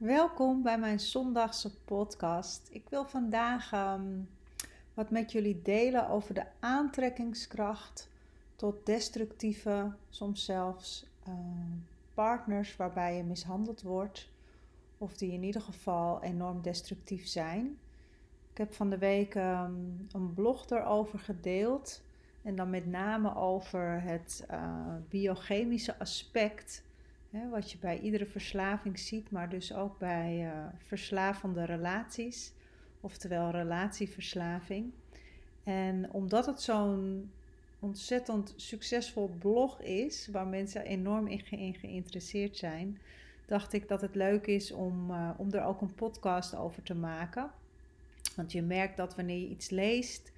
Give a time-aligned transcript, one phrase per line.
[0.00, 2.68] Welkom bij mijn zondagse podcast.
[2.70, 4.28] Ik wil vandaag um,
[4.94, 8.08] wat met jullie delen over de aantrekkingskracht
[8.56, 11.34] tot destructieve, soms zelfs uh,
[12.14, 14.28] partners waarbij je mishandeld wordt
[14.98, 17.78] of die in ieder geval enorm destructief zijn.
[18.50, 22.02] Ik heb van de week um, een blog erover gedeeld
[22.42, 26.82] en dan met name over het uh, biochemische aspect
[27.30, 32.52] Hè, wat je bij iedere verslaving ziet, maar dus ook bij uh, verslavende relaties,
[33.00, 34.92] oftewel relatieverslaving.
[35.64, 37.30] En omdat het zo'n
[37.78, 42.98] ontzettend succesvol blog is, waar mensen enorm in, geïnteresseerd zijn,
[43.46, 46.94] dacht ik dat het leuk is om, uh, om er ook een podcast over te
[46.94, 47.50] maken.
[48.36, 50.32] Want je merkt dat wanneer je iets leest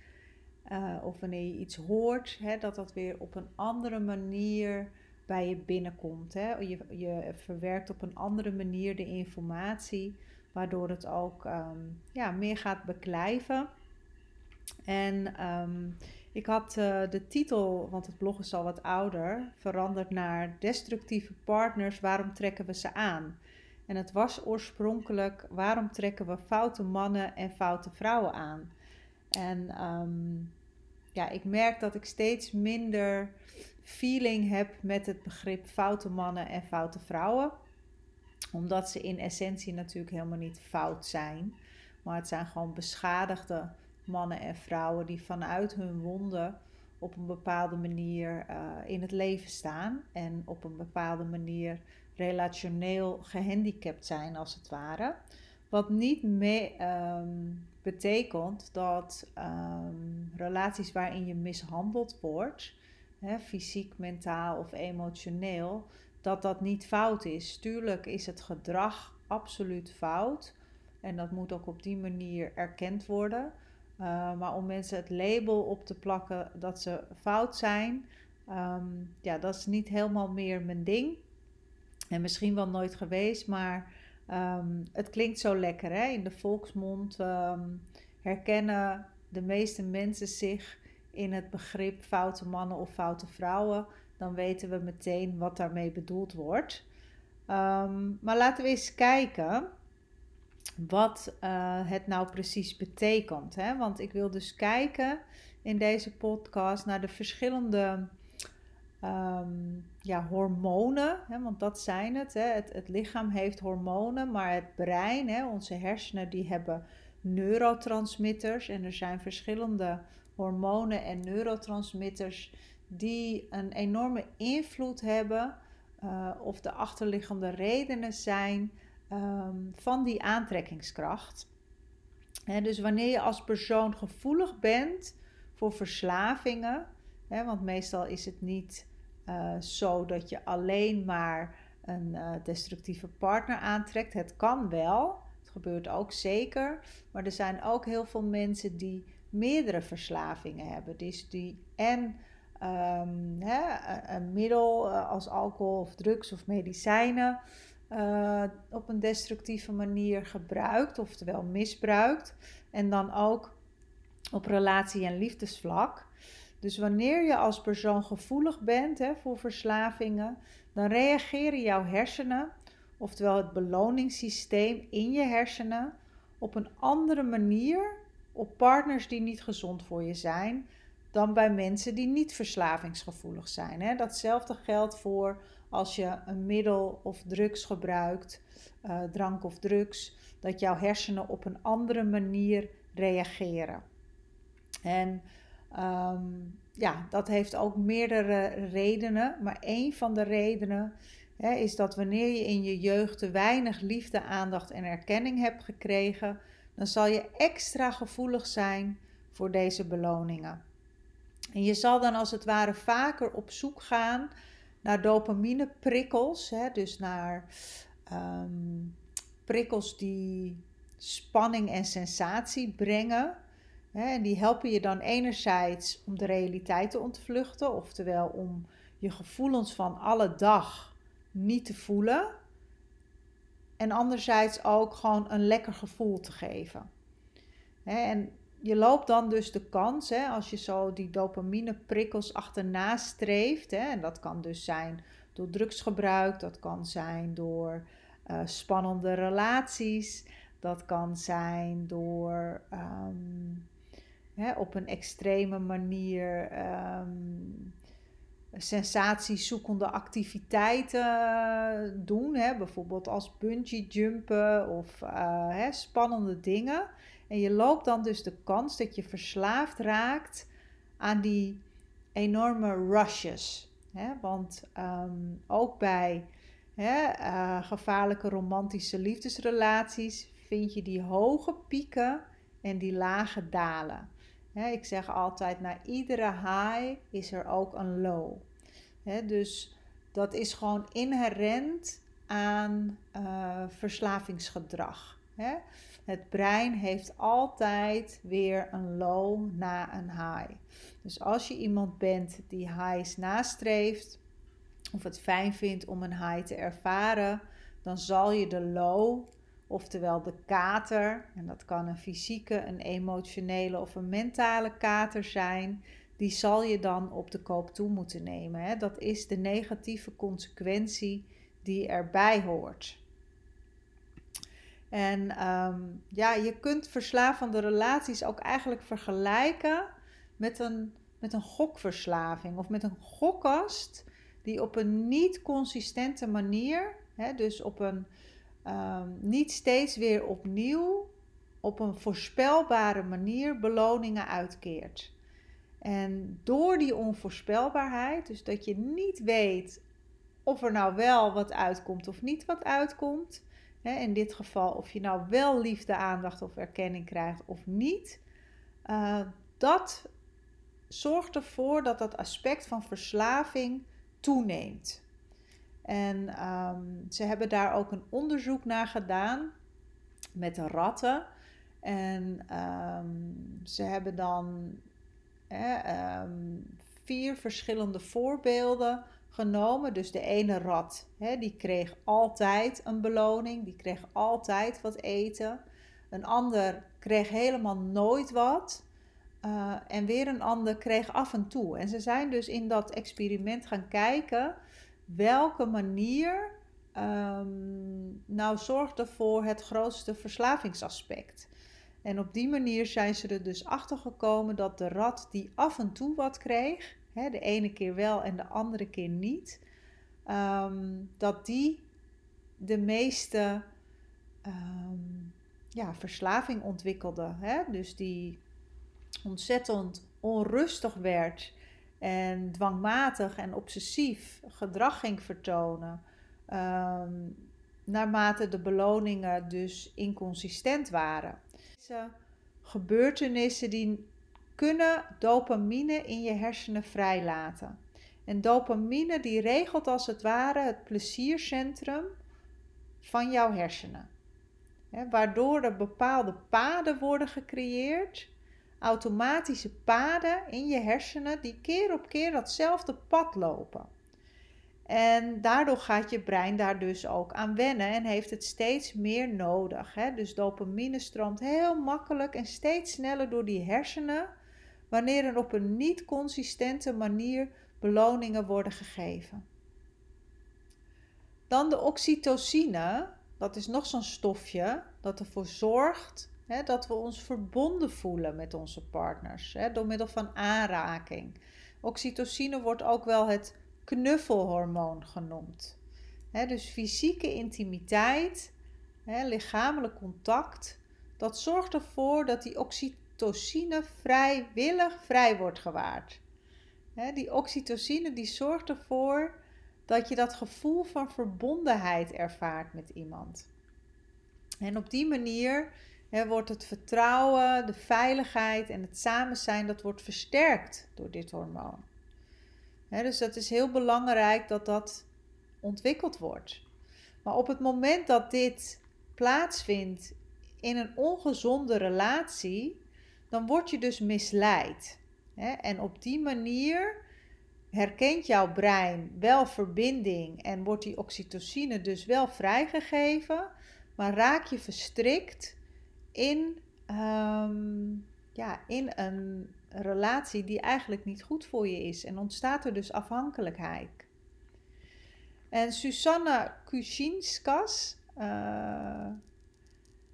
[0.73, 4.91] uh, of wanneer je iets hoort, hè, dat dat weer op een andere manier
[5.27, 6.35] bij je binnenkomt.
[6.35, 6.55] Hè?
[6.55, 10.15] Je, je verwerkt op een andere manier de informatie,
[10.53, 13.69] waardoor het ook um, ja, meer gaat beklijven.
[14.85, 15.97] En um,
[16.33, 21.33] ik had uh, de titel, want het blog is al wat ouder, veranderd naar Destructieve
[21.45, 23.39] partners, waarom trekken we ze aan?
[23.87, 28.71] En het was oorspronkelijk waarom trekken we foute mannen en foute vrouwen aan?
[29.31, 30.51] En um,
[31.13, 33.29] ja, ik merk dat ik steeds minder
[33.83, 37.51] feeling heb met het begrip foute mannen en foute vrouwen.
[38.53, 41.55] Omdat ze in essentie natuurlijk helemaal niet fout zijn.
[42.03, 43.69] Maar het zijn gewoon beschadigde
[44.05, 46.59] mannen en vrouwen die vanuit hun wonden
[46.99, 50.03] op een bepaalde manier uh, in het leven staan.
[50.13, 51.79] En op een bepaalde manier
[52.17, 55.15] relationeel gehandicapt zijn, als het ware.
[55.69, 62.75] Wat niet mee, um, betekent dat um, relaties waarin je mishandeld wordt,
[63.19, 65.87] hè, fysiek, mentaal of emotioneel,
[66.21, 67.57] dat dat niet fout is.
[67.57, 70.55] Tuurlijk is het gedrag absoluut fout.
[71.01, 73.53] En dat moet ook op die manier erkend worden.
[74.01, 78.05] Uh, maar om mensen het label op te plakken dat ze fout zijn,
[78.49, 81.17] um, ja, dat is niet helemaal meer mijn ding.
[82.09, 83.93] En misschien wel nooit geweest, maar
[84.31, 86.07] um, het klinkt zo lekker hè?
[86.07, 87.19] in de volksmond.
[87.19, 87.81] Um,
[88.23, 90.79] herkennen de meeste mensen zich
[91.11, 96.33] in het begrip foute mannen of foute vrouwen, dan weten we meteen wat daarmee bedoeld
[96.33, 96.85] wordt.
[97.51, 99.69] Um, maar laten we eens kijken
[100.89, 103.55] wat uh, het nou precies betekent.
[103.55, 103.77] Hè?
[103.77, 105.19] Want ik wil dus kijken
[105.63, 108.07] in deze podcast naar de verschillende
[109.05, 111.19] um, ja, hormonen.
[111.29, 111.43] Hè?
[111.43, 112.41] Want dat zijn het, hè?
[112.41, 112.89] het.
[112.89, 116.85] Lichaam heeft hormonen, maar het brein, hè, onze hersenen, die hebben
[117.21, 118.69] neurotransmitters.
[118.69, 120.01] En er zijn verschillende
[120.35, 122.53] hormonen en neurotransmitters
[122.87, 125.57] die een enorme invloed hebben
[126.05, 128.73] uh, of de achterliggende redenen zijn
[129.13, 131.49] um, van die aantrekkingskracht.
[132.45, 135.17] dus wanneer je als persoon gevoelig bent
[135.55, 136.87] voor verslavingen,
[137.29, 138.87] want meestal is het niet
[139.29, 144.13] uh, zo dat je alleen maar een uh, destructieve partner aantrekt.
[144.13, 146.79] Het kan wel, het gebeurt ook zeker,
[147.11, 150.97] maar er zijn ook heel veel mensen die meerdere verslavingen hebben.
[150.97, 152.17] Dus die en
[152.63, 153.61] um, hè,
[154.17, 157.41] een middel uh, als alcohol of drugs of medicijnen
[158.69, 162.35] op een destructieve manier gebruikt, oftewel misbruikt.
[162.71, 163.55] En dan ook
[164.33, 166.07] op relatie- en liefdesvlak.
[166.63, 170.37] Dus wanneer je als persoon gevoelig bent hè, voor verslavingen,
[170.73, 172.49] dan reageren jouw hersenen,
[172.97, 175.93] oftewel het beloningssysteem in je hersenen,
[176.39, 177.97] op een andere manier
[178.33, 180.67] op partners die niet gezond voor je zijn
[181.11, 183.83] dan bij mensen die niet verslavingsgevoelig zijn.
[183.83, 183.97] Hè.
[183.97, 188.43] Datzelfde geldt voor als je een middel of drugs gebruikt,
[188.87, 193.83] uh, drank of drugs, dat jouw hersenen op een andere manier reageren.
[194.83, 195.23] En
[195.79, 200.93] um, ja, dat heeft ook meerdere redenen, maar één van de redenen
[201.37, 205.65] hè, is dat wanneer je in je jeugd te weinig liefde, aandacht en erkenning hebt
[205.65, 206.39] gekregen,
[206.75, 208.99] dan zal je extra gevoelig zijn
[209.33, 210.63] voor deze beloningen.
[211.53, 214.31] En je zal dan als het ware vaker op zoek gaan
[214.81, 217.45] naar dopamineprikkels, hè, dus naar
[218.13, 218.95] um,
[219.45, 220.57] prikkels die
[220.97, 223.37] spanning en sensatie brengen.
[223.93, 228.67] En die helpen je dan enerzijds om de realiteit te ontvluchten, oftewel om
[228.99, 230.95] je gevoelens van alle dag
[231.31, 232.31] niet te voelen.
[233.77, 236.91] En anderzijds ook gewoon een lekker gevoel te geven.
[237.83, 242.97] En je loopt dan dus de kans, hè, als je zo die dopamine prikkels achterna
[242.97, 243.71] streeft.
[243.71, 247.85] Hè, en dat kan dus zijn door drugsgebruik, dat kan zijn door
[248.31, 250.25] uh, spannende relaties,
[250.61, 253.69] dat kan zijn door um,
[254.35, 256.59] hè, op een extreme manier
[256.99, 257.73] um,
[258.57, 262.37] sensatiezoekende activiteiten doen.
[262.37, 266.87] Hè, bijvoorbeeld als bungee jumpen of uh, hè, spannende dingen.
[267.27, 270.47] En je loopt dan dus de kans dat je verslaafd raakt
[270.97, 271.61] aan die
[272.13, 273.71] enorme rushes.
[273.93, 274.09] Hè?
[274.21, 276.27] Want um, ook bij
[276.75, 282.21] hè, uh, gevaarlijke romantische liefdesrelaties vind je die hoge pieken
[282.61, 284.09] en die lage dalen.
[284.53, 288.33] Ik zeg altijd, na iedere high is er ook een low.
[289.27, 289.77] dus
[290.13, 295.19] dat is gewoon inherent aan uh, verslavingsgedrag.
[296.05, 300.51] Het brein heeft altijd weer een low na een high.
[301.03, 304.19] Dus als je iemand bent die highs nastreeft,
[304.93, 307.41] of het fijn vindt om een high te ervaren,
[307.83, 309.25] dan zal je de low,
[309.73, 315.83] oftewel de kater, en dat kan een fysieke, een emotionele of een mentale kater zijn,
[316.17, 318.79] die zal je dan op de koop toe moeten nemen.
[318.79, 321.25] Dat is de negatieve consequentie
[321.63, 323.01] die erbij hoort.
[324.89, 329.85] En um, ja, je kunt verslavende relaties ook eigenlijk vergelijken
[330.37, 334.05] met een, met een gokverslaving of met een gokkast
[334.43, 338.07] die op een niet consistente manier, hè, dus op een
[338.67, 341.11] um, niet steeds weer opnieuw,
[341.61, 345.13] op een voorspelbare manier beloningen uitkeert.
[345.79, 349.81] En door die onvoorspelbaarheid, dus dat je niet weet
[350.43, 353.43] of er nou wel wat uitkomt of niet wat uitkomt,
[353.83, 358.21] in dit geval of je nou wel liefde, aandacht of erkenning krijgt of niet.
[358.87, 359.21] Uh,
[359.57, 360.09] dat
[360.89, 363.83] zorgt ervoor dat dat aspect van verslaving
[364.21, 365.02] toeneemt.
[365.83, 369.51] En um, ze hebben daar ook een onderzoek naar gedaan
[370.33, 371.27] met ratten.
[371.81, 374.75] En um, ze hebben dan
[375.49, 379.95] um, vier verschillende voorbeelden genomen.
[379.95, 385.61] Dus de ene rat, hè, die kreeg altijd een beloning, die kreeg altijd wat eten.
[386.11, 388.85] Een ander kreeg helemaal nooit wat.
[389.47, 391.79] Uh, en weer een ander kreeg af en toe.
[391.79, 394.55] En ze zijn dus in dat experiment gaan kijken
[395.17, 396.51] welke manier
[396.97, 401.49] um, nou zorgde voor het grootste verslavingsaspect.
[402.03, 405.79] En op die manier zijn ze er dus achter gekomen dat de rat die af
[405.79, 409.61] en toe wat kreeg, hè, de ene keer wel en de andere keer niet,
[410.25, 411.83] ehm, dat die
[412.57, 413.63] de meeste
[414.47, 415.33] um,
[415.69, 417.35] ja, verslaving ontwikkelde.
[417.39, 417.63] Hè?
[417.71, 418.39] Dus die
[419.25, 421.53] ontzettend onrustig werd
[422.03, 426.03] en dwangmatig en obsessief gedrag ging vertonen.
[426.53, 427.37] Um,
[427.85, 431.41] naarmate de beloningen dus inconsistent waren.
[431.79, 432.09] Deze
[432.63, 434.07] gebeurtenissen die
[434.55, 437.79] kunnen dopamine in je hersenen vrijlaten.
[438.25, 442.05] En dopamine die regelt als het ware het pleziercentrum
[443.01, 444.09] van jouw hersenen.
[445.11, 448.29] waardoor er bepaalde paden worden gecreëerd,
[448.83, 453.87] automatische paden in je hersenen die keer op keer datzelfde pad lopen.
[454.87, 459.35] En daardoor gaat je brein daar dus ook aan wennen en heeft het steeds meer
[459.35, 459.95] nodig.
[459.95, 460.15] Hè?
[460.15, 464.29] Dus dopamine stroomt heel makkelijk en steeds sneller door die hersenen
[464.89, 467.49] wanneer er op een niet consistente manier
[467.81, 469.47] beloningen worden gegeven.
[471.49, 473.09] Dan de oxytocine,
[473.39, 476.32] dat is nog zo'n stofje dat ervoor zorgt
[476.65, 481.35] dat we ons verbonden voelen met onze partners door middel van aanraking.
[481.81, 485.79] Oxytocine wordt ook wel het knuffelhormoon genoemd.
[486.31, 488.53] Dus fysieke intimiteit,
[489.05, 490.79] lichamelijk contact,
[491.17, 496.21] dat zorgt ervoor dat die oxytocine oxytocine vrijwillig vrij wordt gewaard.
[497.15, 499.35] die oxytocine die zorgt ervoor
[499.85, 503.49] dat je dat gevoel van verbondenheid ervaart met iemand.
[504.59, 505.73] En op die manier
[506.21, 511.85] wordt het vertrouwen, de veiligheid en het samen zijn, dat wordt versterkt door dit hormoon.
[512.89, 515.05] dus dat is heel belangrijk dat dat
[515.61, 516.61] ontwikkeld wordt.
[517.23, 518.81] Maar op het moment dat dit
[519.15, 520.13] plaatsvindt
[520.61, 522.81] in een ongezonde relatie,
[523.29, 524.99] dan word je dus misleid.
[525.61, 526.97] En op die manier
[527.71, 533.49] herkent jouw brein wel verbinding en wordt die oxytocine dus wel vrijgegeven,
[533.95, 535.57] maar raak je verstrikt
[536.13, 537.91] in, ehm,
[538.33, 542.93] ja, in een relatie die eigenlijk niet goed voor je is en ontstaat er dus
[542.93, 543.91] afhankelijkheid.
[545.49, 549.07] En Susanne Kuchinskas, uh,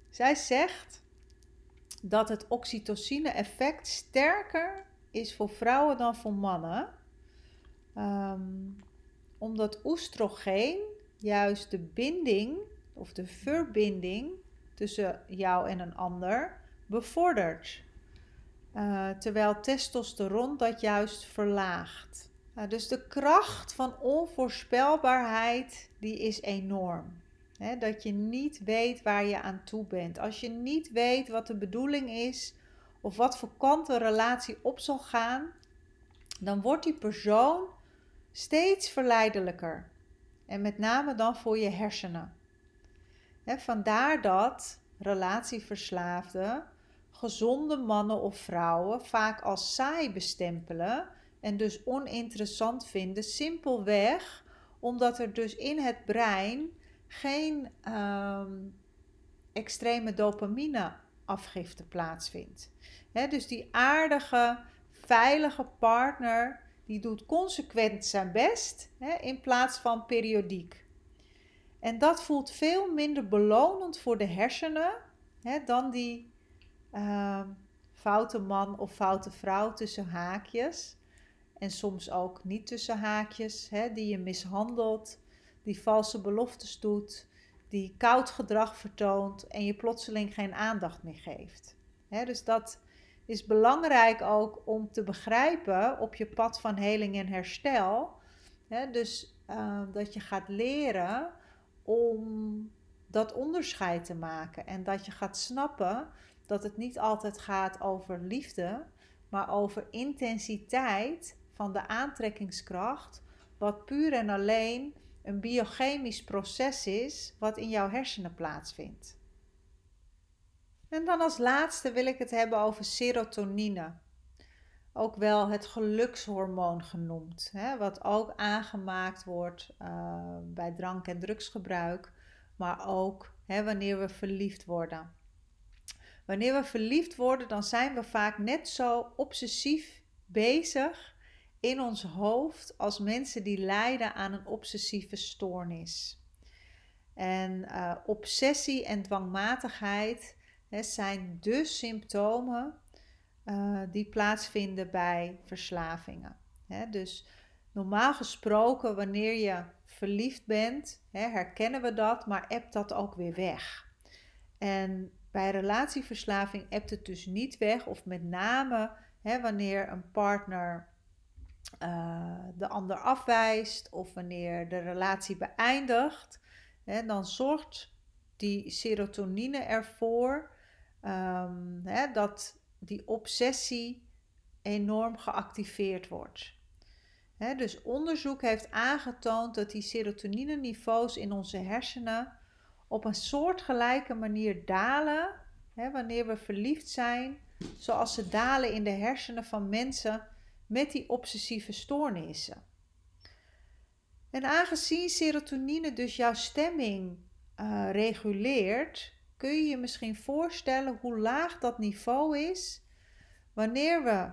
[0.09, 1.03] zij zegt
[2.01, 6.89] dat het oxytocine-effect sterker is voor vrouwen dan voor mannen.
[7.97, 8.83] Um,
[9.37, 10.79] omdat oestrogeen
[11.17, 12.57] juist de binding
[12.93, 14.31] of de verbinding
[14.79, 17.81] tussen jou en een ander bevordert.
[18.75, 22.29] Uh, terwijl testosteron dat juist verlaagt.
[22.57, 27.17] Uh, dus de kracht van onvoorspelbaarheid die is enorm.
[27.79, 30.19] Dat je niet weet waar je aan toe bent.
[30.19, 32.53] Als je niet weet wat de bedoeling is
[33.01, 35.45] of wat voor kant een relatie op zal gaan,
[36.39, 37.61] dan wordt die persoon
[38.31, 39.87] steeds verleidelijker.
[40.45, 42.33] En met name dan voor je hersenen.
[43.57, 46.63] Vandaar dat relatieverslaafden
[47.11, 51.07] gezonde mannen of vrouwen vaak als saai bestempelen
[51.39, 54.43] en dus oninteressant vinden, simpelweg
[54.79, 56.69] omdat er dus in het brein
[57.07, 58.53] geen ehm,
[59.53, 60.93] extreme dopamine
[61.25, 62.71] afgifte plaatsvindt.
[63.11, 64.59] dus die aardige,
[64.91, 68.89] veilige partner, die doet consequent zijn best
[69.21, 70.87] in plaats van periodiek.
[71.79, 74.93] En dat voelt veel minder belonend voor de hersenen
[75.65, 76.33] dan die
[76.93, 77.41] uh,
[77.93, 80.97] foute man of foute vrouw tussen haakjes.
[81.57, 85.19] En soms ook niet tussen haakjes, die je mishandelt,
[85.63, 87.27] die valse beloftes doet,
[87.67, 91.75] die koud gedrag vertoont en je plotseling geen aandacht meer geeft.
[92.09, 92.79] dus dat
[93.25, 98.11] is belangrijk ook om te begrijpen op je pad van heling en herstel.
[98.91, 101.29] dus uh, dat je gaat leren
[101.89, 102.71] om
[103.07, 106.09] dat onderscheid te maken en dat je gaat snappen
[106.45, 108.85] dat het niet altijd gaat over liefde,
[109.29, 113.23] maar over intensiteit van de aantrekkingskracht,
[113.57, 114.93] wat puur en alleen
[115.23, 119.17] een biochemisch proces is wat in jouw hersenen plaatsvindt.
[120.89, 123.93] En dan als laatste wil ik het hebben over serotonine.
[124.99, 132.11] Ook wel het gelukshormoon genoemd, hè, wat ook aangemaakt wordt uh, bij drank- en drugsgebruik,
[132.55, 135.13] maar ook hè, wanneer we verliefd worden.
[136.25, 141.15] Wanneer we verliefd worden, dan zijn we vaak net zo obsessief bezig
[141.59, 146.23] in ons hoofd als mensen die lijden aan een obsessieve stoornis.
[147.13, 150.35] En uh, obsessie en dwangmatigheid
[150.67, 152.79] hè, zijn de symptomen
[153.49, 156.35] uh, die plaatsvinden bij verslavingen.
[156.91, 157.27] Dus
[157.71, 163.87] normaal gesproken, wanneer je verliefd bent, herkennen we dat, maar appt dat ook weer weg.
[164.57, 168.91] En bij relatieverslaving ebt het dus niet weg, of met name
[169.21, 170.87] wanneer een partner
[171.83, 176.39] uh, de ander afwijst of wanneer de relatie beëindigt,
[177.05, 177.93] dan zorgt
[178.35, 180.51] die serotonine ervoor
[181.83, 184.07] hè, dat die obsessie
[184.61, 186.57] enorm geactiveerd wordt.
[187.57, 192.37] Dus onderzoek heeft aangetoond dat die serotonine niveaus in onze hersenen
[192.87, 197.37] op een soortgelijke manier dalen wanneer we verliefd zijn,
[197.77, 200.27] zoals ze dalen in de hersenen van mensen
[200.67, 202.63] met die obsessieve stoornissen.
[204.29, 207.17] En aangezien serotonine dus jouw stemming
[207.59, 212.81] uh, reguleert, kun je je misschien voorstellen hoe laag dat niveau is
[213.53, 214.31] wanneer we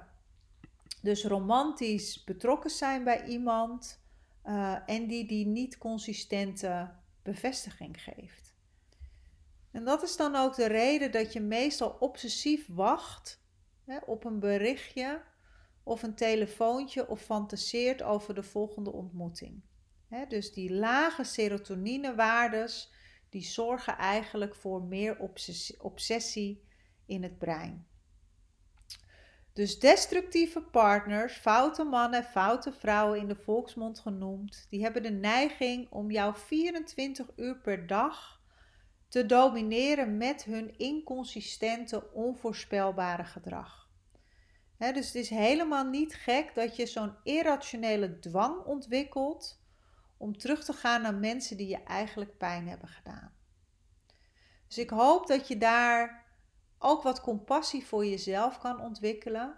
[1.03, 4.01] dus romantisch betrokken zijn bij iemand
[4.45, 6.91] uh, en die die niet consistente
[7.23, 8.55] bevestiging geeft.
[9.71, 13.43] En dat is dan ook de reden dat je meestal obsessief wacht
[13.85, 15.23] hè, op een berichtje
[15.83, 19.63] of een telefoontje of fantaseert over de volgende ontmoeting.
[20.29, 22.93] Dus die lage serotoninewaardes
[23.37, 25.31] die zorgen eigenlijk voor meer
[25.78, 26.64] obsessie,
[27.07, 27.87] in het brein.
[29.52, 35.90] Dus destructieve partners, foute mannen, foute vrouwen in de volksmond genoemd, die hebben de neiging
[35.90, 38.40] om jou 24 uur per dag
[39.09, 43.90] te domineren met hun inconsistente, onvoorspelbare gedrag.
[44.78, 49.64] dus het is helemaal niet gek dat je zo'n irrationele dwang ontwikkelt
[50.17, 53.35] om terug te gaan naar mensen die je eigenlijk pijn hebben gedaan.
[54.67, 56.25] Dus ik hoop dat je daar
[56.79, 59.57] ook wat compassie voor jezelf kan ontwikkelen.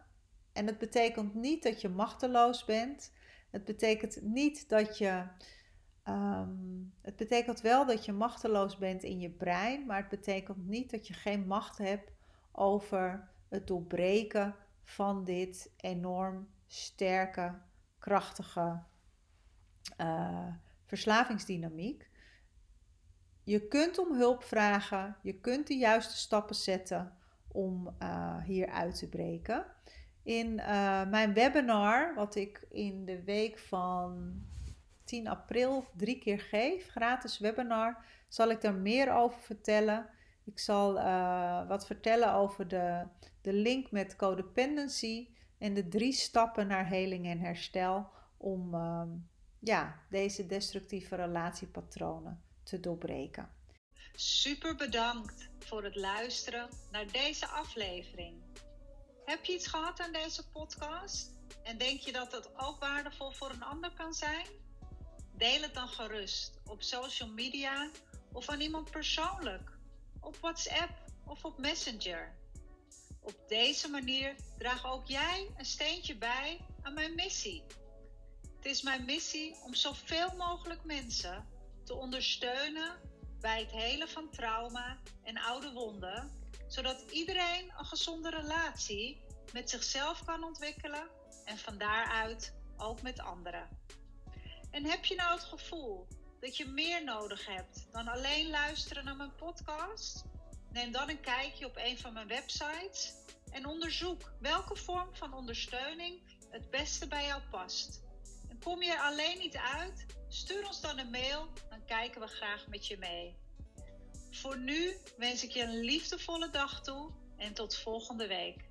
[0.52, 3.12] En het betekent niet dat je machteloos bent.
[3.50, 5.26] Het betekent niet dat je.
[6.02, 6.56] Ehm,
[7.02, 11.06] het betekent wel dat je machteloos bent in je brein, maar het betekent niet dat
[11.06, 12.12] je geen macht hebt
[12.52, 17.58] over het doorbreken van dit enorm sterke,
[17.98, 18.82] krachtige
[20.00, 20.46] uh,
[20.86, 22.10] verslavingsdynamiek.
[23.44, 27.12] Je kunt om hulp vragen, je kunt de juiste stappen zetten
[27.48, 29.66] om uh, hier uit te breken.
[30.22, 34.34] In uh, mijn webinar, wat ik in de week van
[35.04, 40.06] 10 april drie keer geef, gratis webinar, zal ik daar meer over vertellen.
[40.44, 40.92] Ik zal
[41.66, 43.06] wat vertellen over de,
[43.40, 45.28] de link met codependency
[45.58, 49.02] en de drie stappen naar heling en herstel om uh,
[49.60, 53.56] ja, deze destructieve relatiepatronen te doorbreken.
[54.12, 58.42] Super bedankt voor het luisteren naar deze aflevering.
[59.24, 61.30] Heb je iets gehad aan deze podcast?
[61.62, 64.46] En denk je dat het ook waardevol voor een ander kan zijn?
[65.32, 67.90] Deel het dan gerust op social media
[68.32, 69.70] of aan iemand persoonlijk,
[70.20, 70.90] op WhatsApp
[71.24, 72.36] of op Messenger.
[73.20, 77.64] Op deze manier draag ook jij een steentje bij aan mijn missie.
[78.58, 81.48] Het is mijn missie om zoveel mogelijk mensen
[81.84, 83.00] te ondersteunen
[83.40, 86.30] bij het helen van trauma en oude wonden,
[86.66, 89.20] zodat iedereen een gezonde relatie
[89.52, 91.08] met zichzelf kan ontwikkelen
[91.44, 93.68] en van daaruit ook met anderen.
[94.70, 96.06] En heb je nou het gevoel
[96.40, 100.24] dat je meer nodig hebt dan alleen luisteren naar mijn podcast?
[100.72, 103.14] Neem dan een kijkje op een van mijn websites
[103.50, 108.06] en onderzoek welke vorm van ondersteuning het beste bij jou past.
[108.62, 110.06] Kom je er alleen niet uit?
[110.28, 113.36] Stuur ons dan een mail, dan kijken we graag met je mee.
[114.30, 118.67] Voor nu wens ik je een liefdevolle dag toe en tot volgende week.